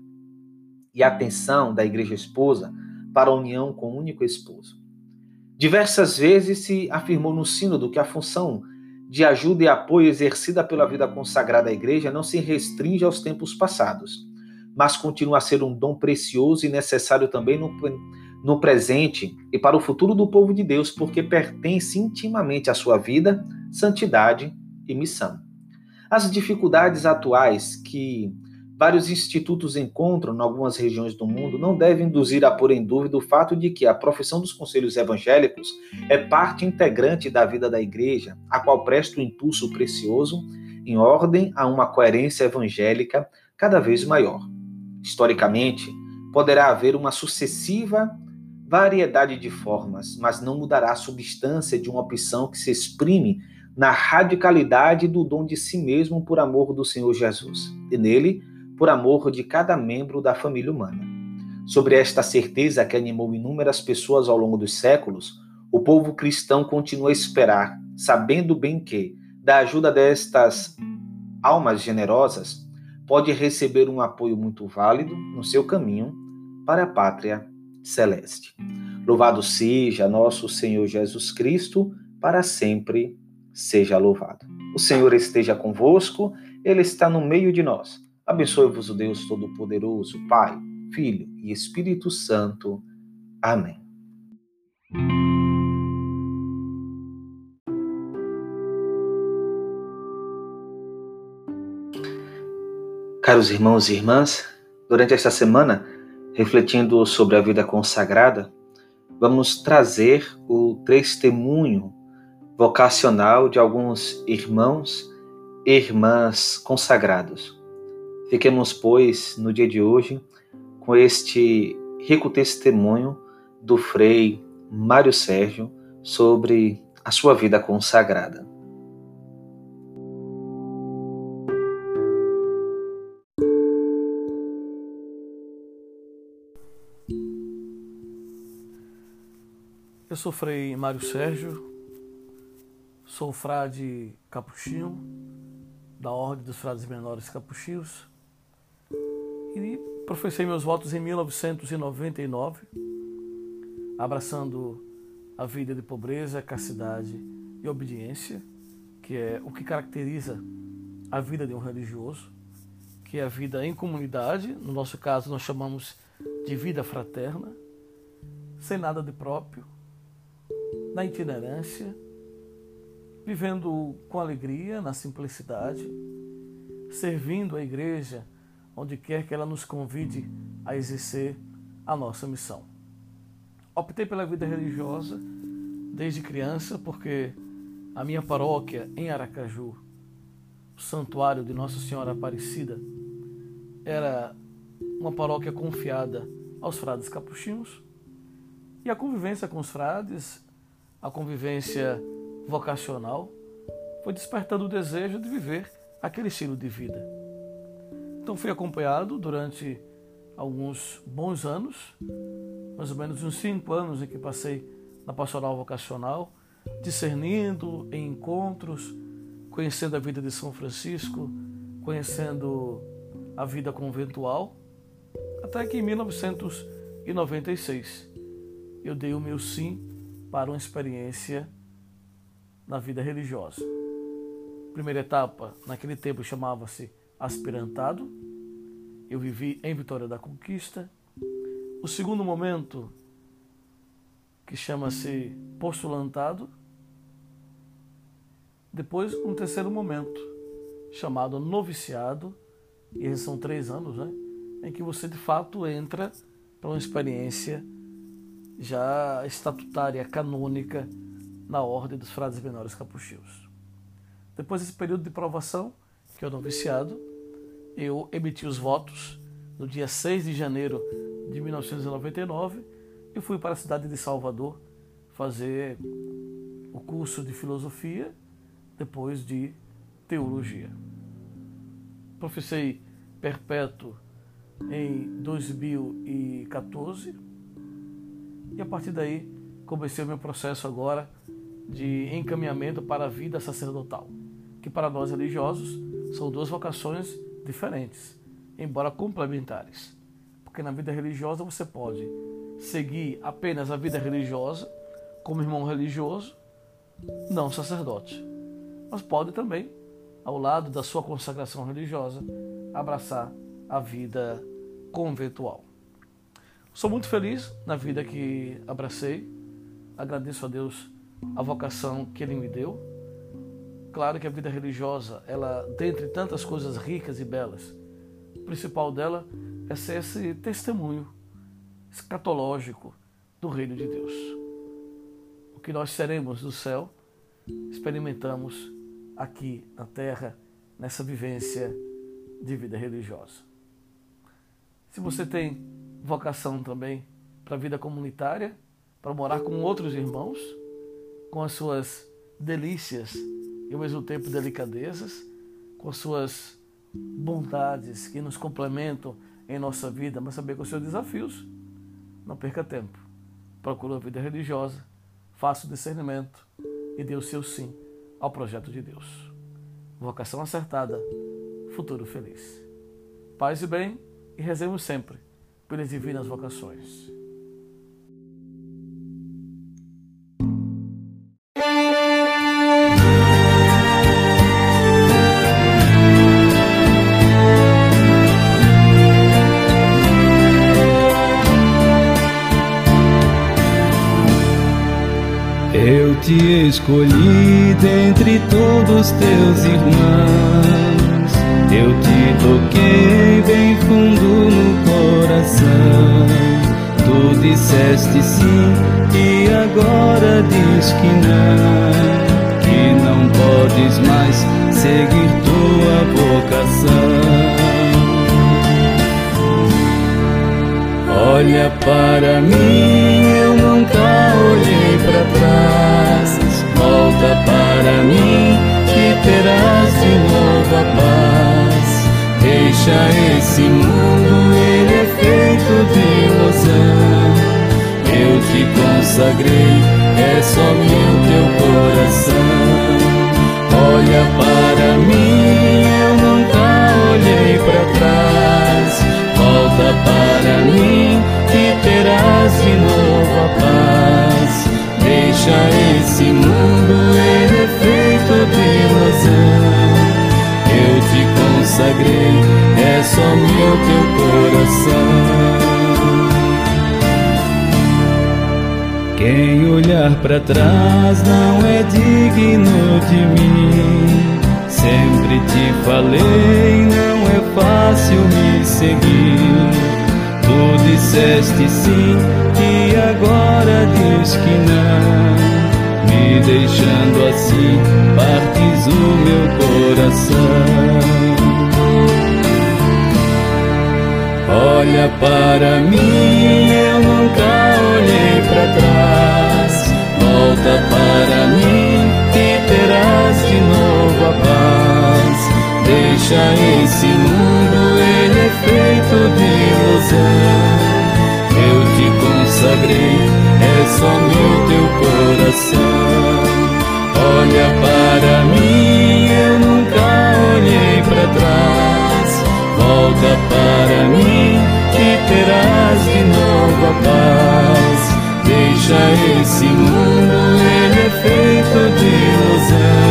e 0.95 1.03
a 1.03 1.09
atenção 1.09 1.75
da 1.75 1.85
igreja 1.85 2.15
esposa 2.15 2.73
para 3.13 3.29
a 3.29 3.35
união 3.35 3.73
com 3.73 3.93
o 3.93 3.99
único 3.99 4.23
esposo. 4.23 4.81
Diversas 5.57 6.19
vezes 6.19 6.59
se 6.59 6.89
afirmou 6.89 7.35
no 7.35 7.45
Sínodo 7.45 7.91
que 7.91 7.99
a 7.99 8.05
função 8.05 8.63
de 9.09 9.25
ajuda 9.25 9.65
e 9.65 9.69
apoio 9.69 10.09
exercida 10.09 10.63
pela 10.63 10.87
vida 10.87 11.09
consagrada 11.09 11.69
à 11.69 11.73
igreja 11.73 12.13
não 12.13 12.23
se 12.23 12.39
restringe 12.39 13.05
aos 13.05 13.21
tempos 13.21 13.55
passados, 13.55 14.27
mas 14.77 14.97
continua 14.97 15.39
a 15.39 15.41
ser 15.41 15.63
um 15.63 15.73
dom 15.73 15.95
precioso 15.95 16.67
e 16.67 16.69
necessário 16.69 17.29
também 17.29 17.59
no, 17.59 17.75
no 18.45 18.61
presente 18.61 19.35
e 19.51 19.59
para 19.59 19.77
o 19.77 19.81
futuro 19.81 20.15
do 20.15 20.29
povo 20.29 20.53
de 20.53 20.63
Deus, 20.63 20.91
porque 20.91 21.23
pertence 21.23 21.99
intimamente 21.99 22.69
à 22.69 22.75
sua 22.75 22.99
vida, 22.99 23.45
santidade 23.73 24.55
e 24.87 24.95
missão. 24.95 25.39
As 26.11 26.31
dificuldades 26.31 27.07
atuais 27.07 27.77
que 27.77 28.33
vários 28.77 29.09
institutos 29.09 29.75
encontram 29.75 30.35
em 30.35 30.41
algumas 30.41 30.77
regiões 30.77 31.15
do 31.15 31.27
mundo 31.27 31.59
não 31.59 31.77
devem 31.77 32.07
induzir 32.07 32.45
a 32.45 32.51
pôr 32.51 32.71
em 32.71 32.85
dúvida 32.85 33.17
o 33.17 33.23
fato 33.23 33.57
de 33.57 33.71
que 33.71 33.87
a 33.87 33.95
profissão 33.95 34.41
dos 34.41 34.53
conselhos 34.53 34.97
evangélicos 34.97 35.73
é 36.11 36.19
parte 36.19 36.67
integrante 36.67 37.31
da 37.31 37.47
vida 37.47 37.71
da 37.71 37.81
igreja, 37.81 38.37
a 38.51 38.61
qual 38.61 38.85
presta 38.85 39.19
um 39.19 39.25
impulso 39.25 39.73
precioso 39.73 40.45
em 40.85 40.97
ordem 40.97 41.51
a 41.57 41.67
uma 41.67 41.87
coerência 41.87 42.45
evangélica 42.45 43.27
cada 43.57 43.81
vez 43.81 44.05
maior. 44.05 44.41
Historicamente, 45.07 45.95
poderá 46.33 46.67
haver 46.67 46.97
uma 46.97 47.13
sucessiva 47.13 48.11
variedade 48.67 49.39
de 49.39 49.49
formas, 49.49 50.17
mas 50.19 50.43
não 50.43 50.59
mudará 50.59 50.91
a 50.91 50.97
substância 50.97 51.79
de 51.79 51.89
uma 51.89 52.01
opção 52.01 52.51
que 52.51 52.59
se 52.59 52.73
exprime 52.73 53.39
na 53.77 53.93
radicalidade 53.93 55.07
do 55.07 55.23
dom 55.23 55.47
de 55.47 55.57
si 55.57 55.79
mesmo 55.79 56.25
por 56.25 56.41
amor 56.41 56.75
do 56.75 56.85
Senhor 56.85 57.15
Jesus. 57.15 57.73
E 57.93 57.97
nele, 57.97 58.43
por 58.77 58.89
amor 58.89 59.31
de 59.31 59.45
cada 59.45 59.77
membro 59.77 60.21
da 60.21 60.35
família 60.35 60.73
humana. 60.73 61.05
Sobre 61.69 61.95
esta 61.95 62.21
certeza 62.21 62.85
que 62.85 62.97
animou 62.97 63.33
inúmeras 63.33 63.81
pessoas 63.81 64.29
ao 64.29 64.37
longo 64.37 64.57
dos 64.57 64.75
séculos, 64.75 65.35
o 65.71 65.79
povo 65.79 66.15
cristão 66.15 66.65
continua 66.65 67.11
a 67.11 67.13
esperar, 67.13 67.79
sabendo 67.97 68.57
bem 68.57 68.81
que, 68.81 69.15
da 69.41 69.59
ajuda 69.59 69.93
destas 69.93 70.77
almas 71.41 71.81
generosas, 71.81 72.66
pode 73.07 73.33
receber 73.33 73.89
um 73.89 74.01
apoio 74.01 74.37
muito 74.37 74.67
válido 74.67 75.15
no 75.17 75.45
seu 75.45 75.65
caminho 75.65 76.15
para 76.65 76.83
a 76.83 76.87
pátria 76.87 77.47
celeste. 77.83 78.55
Louvado 79.07 79.43
seja 79.43 80.09
nosso 80.09 80.49
Senhor 80.49 80.87
Jesus 80.87 81.31
Cristo, 81.31 81.95
para 82.21 82.43
sempre 82.43 83.17
seja 83.55 83.97
louvado. 83.97 84.45
O 84.75 84.79
Senhor 84.79 85.15
esteja 85.15 85.55
convosco, 85.55 86.33
Ele 86.65 86.81
está 86.83 87.09
no 87.09 87.25
meio 87.25 87.53
de 87.53 87.63
nós. 87.63 88.01
Abençoe-vos 88.27 88.91
o 88.91 88.95
Deus 88.95 89.27
Todo-Poderoso, 89.29 90.19
Pai, 90.27 90.59
Filho 90.93 91.29
e 91.39 91.53
Espírito 91.53 92.11
Santo. 92.11 92.83
Amém. 93.41 93.81
Caros 103.27 103.51
irmãos 103.51 103.89
e 103.89 103.95
irmãs, 103.95 104.45
durante 104.89 105.13
esta 105.13 105.33
semana, 105.33 105.85
refletindo 106.33 107.05
sobre 107.05 107.35
a 107.35 107.41
vida 107.41 107.65
consagrada, 107.65 108.53
vamos 109.19 109.65
trazer 109.65 110.25
o 110.49 110.81
testemunho 110.87 111.93
vocacional 112.57 113.49
de 113.49 113.59
alguns 113.59 114.23
irmãos 114.29 115.13
e 115.67 115.73
irmãs 115.73 116.57
consagrados. 116.57 117.61
Fiquemos, 118.31 118.73
pois, 118.73 119.37
no 119.37 119.53
dia 119.53 119.67
de 119.67 119.83
hoje, 119.83 120.23
com 120.79 120.95
este 120.95 121.77
rico 122.07 122.31
testemunho 122.31 123.19
do 123.61 123.77
Frei 123.77 124.41
Mário 124.71 125.13
Sérgio 125.13 125.69
sobre 126.01 126.81
a 127.05 127.11
sua 127.11 127.35
vida 127.35 127.59
consagrada. 127.59 128.47
Eu 140.17 140.19
sou 140.19 140.33
Frei 140.33 140.75
Mário 140.75 140.99
Sérgio, 140.99 141.63
sou 143.05 143.35
frade 143.35 144.15
capuchinho 144.31 144.99
da 146.01 146.11
Ordem 146.11 146.43
dos 146.43 146.57
Frades 146.57 146.87
Menores 146.87 147.29
Capuchinhos 147.29 148.09
e 149.55 149.79
professei 150.07 150.47
meus 150.47 150.65
votos 150.65 150.95
em 150.95 151.01
1999, 151.01 152.67
abraçando 153.99 154.83
a 155.37 155.45
vida 155.45 155.75
de 155.75 155.83
pobreza, 155.83 156.41
castidade 156.41 157.15
e 157.63 157.69
obediência, 157.69 158.43
que 159.03 159.15
é 159.19 159.39
o 159.45 159.53
que 159.53 159.65
caracteriza 159.65 160.43
a 161.13 161.21
vida 161.21 161.47
de 161.47 161.53
um 161.53 161.59
religioso, 161.59 162.33
que 163.05 163.19
é 163.19 163.25
a 163.25 163.29
vida 163.29 163.67
em 163.67 163.75
comunidade, 163.75 164.55
no 164.55 164.73
nosso 164.73 164.97
caso 164.97 165.29
nós 165.29 165.43
chamamos 165.43 165.95
de 166.47 166.57
vida 166.57 166.83
fraterna, 166.83 167.55
sem 168.59 168.79
nada 168.79 169.03
de 169.03 169.13
próprio, 169.13 169.76
na 170.97 171.05
itinerância, 171.05 171.95
vivendo 173.27 173.95
com 174.09 174.19
alegria, 174.19 174.81
na 174.81 174.95
simplicidade, 174.95 175.87
servindo 176.91 177.55
a 177.55 177.63
igreja 177.63 178.27
onde 178.75 178.97
quer 178.97 179.27
que 179.27 179.35
ela 179.35 179.45
nos 179.45 179.63
convide 179.63 180.27
a 180.65 180.75
exercer 180.75 181.37
a 181.85 181.95
nossa 181.95 182.27
missão. 182.27 182.65
Optei 183.75 184.07
pela 184.07 184.25
vida 184.25 184.47
religiosa 184.47 185.21
desde 185.93 186.23
criança 186.23 186.79
porque 186.79 187.35
a 187.95 188.03
minha 188.03 188.23
paróquia 188.23 188.91
em 188.97 189.11
Aracaju, 189.11 189.77
o 190.75 190.81
santuário 190.81 191.45
de 191.45 191.53
Nossa 191.53 191.79
Senhora 191.79 192.13
Aparecida, 192.13 192.81
era 193.85 194.35
uma 194.99 195.13
paróquia 195.13 195.53
confiada 195.53 196.27
aos 196.59 196.79
frades 196.79 197.07
capuchinhos 197.07 197.85
e 198.83 198.89
a 198.89 198.97
convivência 198.97 199.47
com 199.47 199.59
os 199.59 199.69
frades, 199.69 200.46
a 201.01 201.11
convivência 201.11 202.03
vocacional, 202.47 203.31
foi 204.05 204.13
despertando 204.13 204.65
o 204.65 204.69
desejo 204.69 205.19
de 205.19 205.29
viver 205.29 205.71
aquele 206.01 206.29
estilo 206.29 206.57
de 206.57 206.69
vida. 206.69 207.05
Então 208.23 208.37
fui 208.37 208.51
acompanhado 208.51 209.19
durante 209.19 209.81
alguns 210.37 211.03
bons 211.07 211.45
anos, 211.45 211.95
mais 212.77 212.91
ou 212.91 212.97
menos 212.97 213.23
uns 213.23 213.37
cinco 213.37 213.73
anos 213.73 214.03
em 214.03 214.07
que 214.07 214.19
passei 214.19 214.69
na 215.07 215.13
pastoral 215.13 215.57
vocacional, 215.57 216.33
discernindo 216.83 217.89
em 217.93 218.09
encontros, 218.09 218.95
conhecendo 219.51 219.97
a 219.97 219.99
vida 219.99 220.21
de 220.21 220.31
São 220.31 220.53
Francisco, 220.53 221.31
conhecendo 221.83 222.81
a 223.37 223.45
vida 223.45 223.73
conventual, 223.73 224.57
até 225.43 225.65
que 225.67 225.79
em 225.79 225.83
1999 225.83 226.77
1996 227.07 228.11
eu 228.83 228.95
dei 228.95 229.15
o 229.15 229.21
meu 229.21 229.39
sim 229.39 229.81
para 230.37 230.51
uma 230.51 230.57
experiência 230.59 231.49
na 232.67 232.79
vida 232.79 233.01
religiosa. 233.01 233.63
Primeira 234.75 235.01
etapa, 235.01 235.57
naquele 235.67 235.97
tempo 235.97 236.23
chamava-se 236.23 236.93
aspirantado. 237.19 238.07
Eu 239.09 239.19
vivi 239.19 239.59
em 239.65 239.75
Vitória 239.75 240.07
da 240.07 240.19
Conquista. 240.19 240.91
O 241.83 241.89
segundo 241.89 242.23
momento, 242.23 242.93
que 244.47 244.55
chama-se 244.55 245.35
postulantado. 245.59 246.51
Depois, 248.71 249.15
um 249.15 249.35
terceiro 249.35 249.71
momento, 249.71 250.21
chamado 250.93 251.41
noviciado. 251.41 252.37
E 252.95 253.07
esses 253.07 253.25
são 253.25 253.39
três 253.39 253.71
anos, 253.71 253.97
né? 253.97 254.13
Em 254.69 254.71
que 254.71 254.83
você 254.83 255.09
de 255.09 255.17
fato 255.17 255.67
entra 255.67 256.13
para 256.61 256.69
uma 256.69 256.77
experiência 256.77 257.65
já 258.59 259.23
estatutária, 259.27 260.05
canônica, 260.05 260.89
na 261.49 261.63
ordem 261.63 261.99
dos 261.99 262.11
frades 262.11 262.41
menores 262.41 262.75
capuchinhos. 262.75 263.49
Depois 264.37 264.61
desse 264.61 264.75
período 264.75 265.05
de 265.05 265.11
provação, 265.11 265.73
que 266.19 266.25
é 266.25 266.29
o 266.29 266.31
noviciado, 266.31 267.01
eu 267.77 268.09
emiti 268.11 268.47
os 268.47 268.59
votos 268.59 269.21
no 269.59 269.67
dia 269.67 269.87
6 269.87 270.25
de 270.25 270.33
janeiro 270.33 270.81
de 271.33 271.41
1999 271.41 272.65
e 273.15 273.21
fui 273.21 273.39
para 273.39 273.53
a 273.53 273.57
cidade 273.57 273.89
de 273.89 273.97
Salvador 273.97 274.59
fazer 275.15 275.79
o 276.73 276.81
curso 276.81 277.23
de 277.23 277.33
filosofia, 277.33 278.13
depois 278.77 279.25
de 279.25 279.53
teologia. 280.07 280.71
Professei 282.19 282.83
perpétuo 283.21 283.97
em 284.71 285.23
2014 285.23 287.26
e 288.57 288.63
a 288.63 288.67
partir 288.67 288.91
daí 288.91 289.29
comecei 289.67 290.03
o 290.03 290.07
meu 290.07 290.19
processo 290.19 290.67
agora 290.67 291.09
de 291.69 292.09
encaminhamento 292.15 292.81
para 292.81 293.05
a 293.05 293.09
vida 293.09 293.39
sacerdotal, 293.39 294.09
que 294.63 294.71
para 294.71 294.89
nós 294.89 295.11
religiosos 295.11 295.79
são 296.17 296.31
duas 296.31 296.49
vocações 296.49 297.15
diferentes, 297.45 298.19
embora 298.59 298.91
complementares. 298.91 299.97
Porque 300.45 300.63
na 300.63 300.71
vida 300.71 300.91
religiosa 300.91 301.45
você 301.45 301.65
pode 301.65 302.03
seguir 302.59 303.19
apenas 303.23 303.71
a 303.71 303.77
vida 303.77 303.99
religiosa 303.99 304.67
como 305.23 305.43
irmão 305.43 305.65
religioso, 305.65 306.35
não 307.29 307.51
sacerdote. 307.51 308.25
Mas 308.91 309.03
pode 309.03 309.33
também, 309.33 309.71
ao 310.25 310.39
lado 310.39 310.71
da 310.71 310.83
sua 310.83 311.03
consagração 311.03 311.67
religiosa, 311.67 312.25
abraçar 312.73 313.33
a 313.69 313.81
vida 313.81 314.43
conventual. 314.93 315.66
Sou 316.77 316.91
muito 316.91 317.09
feliz 317.09 317.57
na 317.65 317.75
vida 317.75 318.05
que 318.05 318.61
abracei. 318.67 319.27
Agradeço 319.97 320.45
a 320.45 320.49
Deus 320.51 320.91
a 321.35 321.43
vocação 321.43 322.05
que 322.05 322.23
Ele 322.23 322.35
me 322.35 322.51
deu. 322.51 322.79
Claro 323.95 324.21
que 324.21 324.27
a 324.27 324.31
vida 324.31 324.51
religiosa, 324.51 325.25
ela, 325.27 325.63
dentre 325.79 326.07
tantas 326.09 326.45
coisas 326.45 326.77
ricas 326.77 327.19
e 327.19 327.25
belas, 327.25 327.75
o 328.37 328.41
principal 328.41 328.93
dela 328.93 329.27
é 329.71 329.75
ser 329.75 330.01
esse 330.01 330.35
testemunho 330.35 331.09
escatológico 331.91 332.95
do 333.41 333.49
reino 333.49 333.75
de 333.75 333.87
Deus. 333.87 334.13
O 335.55 335.61
que 335.61 335.73
nós 335.73 335.89
seremos 335.89 336.43
do 336.43 336.53
céu, 336.53 336.93
experimentamos 337.71 338.71
aqui 339.17 339.67
na 339.75 339.87
terra, 339.87 340.39
nessa 340.79 341.03
vivência 341.03 341.75
de 342.43 342.55
vida 342.55 342.77
religiosa. 342.77 343.41
Se 344.91 345.01
você 345.01 345.25
tem 345.25 345.76
vocação 346.07 346.63
também 346.63 347.05
para 347.45 347.57
a 347.57 347.59
vida 347.59 347.77
comunitária, 347.77 348.57
para 349.03 349.13
morar 349.13 349.41
com 349.41 349.61
outros 349.61 349.93
irmãos, 349.93 350.39
com 351.33 351.43
as 351.43 351.53
suas 351.53 352.09
delícias 352.39 353.15
e 353.69 353.75
ao 353.75 353.81
mesmo 353.81 354.01
tempo 354.01 354.31
delicadezas, 354.31 355.21
com 355.77 355.89
as 355.89 355.97
suas 355.97 356.59
bondades 356.95 358.07
que 358.07 358.21
nos 358.21 358.37
complementam 358.37 359.17
em 359.49 359.59
nossa 359.59 359.91
vida, 359.91 360.21
mas 360.21 360.37
também 360.37 360.55
com 360.55 360.63
os 360.63 360.69
seus 360.69 360.83
desafios. 360.83 361.45
Não 362.25 362.37
perca 362.37 362.63
tempo. 362.63 362.99
Procure 363.61 363.95
a 363.95 363.99
vida 363.99 364.21
religiosa, 364.21 364.85
faça 365.35 365.67
o 365.67 365.71
discernimento 365.71 366.47
e 366.97 367.03
dê 367.03 367.17
o 367.17 367.23
seu 367.23 367.43
sim 367.43 367.75
ao 368.21 368.31
projeto 368.31 368.71
de 368.71 368.81
Deus. 368.81 369.33
Vocação 369.99 370.41
acertada, 370.41 371.01
futuro 371.75 372.07
feliz. 372.07 372.63
Paz 373.37 373.61
e 373.61 373.67
bem 373.67 373.99
e 374.39 374.43
rezemos 374.43 374.83
sempre 374.83 375.26
pelas 375.69 375.89
divinas 375.89 376.27
vocações. 376.27 377.11
Eu 395.75 396.19
te 396.21 396.69
escolhi 396.69 397.75
dentre 397.81 398.41
todos 398.51 399.11
teus 399.13 399.65
irmãos. 399.65 401.33
Eu 401.71 401.91
te 402.01 402.17
toquei 402.43 403.16
disseste 407.57 408.23
sim 408.23 408.75
e 409.15 409.49
agora 409.49 410.43
diz 410.43 410.93
que 410.93 411.07
não, 411.25 412.61
que 412.61 412.81
não 413.03 413.21
podes 413.31 413.99
mais 414.07 414.37
seguir 414.71 415.31
tua 415.43 415.97
vocação. 416.15 417.09
Olha 421.35 421.73
para 421.81 422.41
mim, 422.43 423.23
eu 423.39 423.57
nunca 423.57 424.35
olhei 424.51 424.99
para 425.05 425.23
trás. 425.39 426.39
Volta 426.77 427.31
para 427.47 428.03
mim, 428.05 428.59
que 428.87 429.07
terás 429.25 429.93
de 430.03 430.13
novo 430.29 430.77
a 430.77 430.85
paz. 430.97 431.89
Deixa 432.43 432.99
esse 433.39 433.63
mundo, 433.63 434.55
ele 434.55 434.95
é 434.95 435.07
feito 435.19 435.75
de 435.93 436.05
ilusão. 436.27 437.26
Consagrei, 438.77 439.77
é 440.19 440.43
só 440.43 440.61
meu 440.61 441.11
teu 441.27 441.47
coração. 441.61 442.97
Olha 443.89 444.23
para 444.37 444.99
mim, 444.99 445.83
eu 446.03 446.13
nunca 446.17 446.65
olhei 447.13 447.59
para 447.59 447.83
trás. 447.99 448.93
Volta 449.37 449.89
para 450.05 450.55
mim, 450.73 451.23
que 451.51 451.65
terás 451.83 452.53
de 452.63 452.73
novo 452.77 453.35
a 453.45 453.61
paz. 453.61 453.76
Para 470.27 470.41
trás 470.41 471.23
não 471.23 471.65
é 471.65 471.85
digno 471.85 473.01
de 473.09 473.15
mim. 473.15 474.41
Sempre 474.69 475.39
te 475.47 475.73
falei, 475.85 476.83
não 476.83 477.29
é 477.29 477.41
fácil 477.55 478.19
me 478.19 478.65
seguir. 478.65 479.71
Tu 480.43 480.59
disseste 480.85 481.71
sim 481.71 482.17
e 482.59 482.97
agora 482.97 483.87
diz 483.95 484.35
que 484.35 484.55
não. 484.67 485.37
Me 486.09 486.41
deixando 486.41 487.29
assim, 487.29 487.79
partes 488.17 488.87
o 488.89 488.99
meu 489.27 489.45
coração. 489.61 490.57
Olha 494.49 495.09
para 495.21 495.81
mim, 495.83 496.86
coração. 515.47 515.81
Olha 517.39 517.67
para 517.81 518.45
mim, 518.45 519.29
eu 519.29 519.59
nunca 519.59 520.07
olhei 520.57 521.03
para 521.03 521.27
trás. 521.35 522.31
Volta 522.77 523.31
para 523.49 523.99
mim, 524.09 524.59
que 524.93 525.09
terás 525.29 525.99
de 526.05 526.21
novo 526.25 526.87
a 526.87 526.95
paz. 527.05 528.01
Deixa 528.45 529.01
esse 529.41 529.67
mundo, 529.67 530.61
ele 530.85 531.01
é 531.01 531.11
feito 531.23 531.79
de 531.99 532.11
ilusão. 532.35 533.07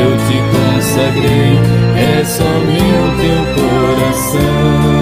Eu 0.00 0.10
te 0.26 0.38
consagrei, 0.54 1.54
é 1.96 2.24
só 2.24 2.44
meu 2.44 3.02
teu 3.18 3.40
coração. 3.54 4.97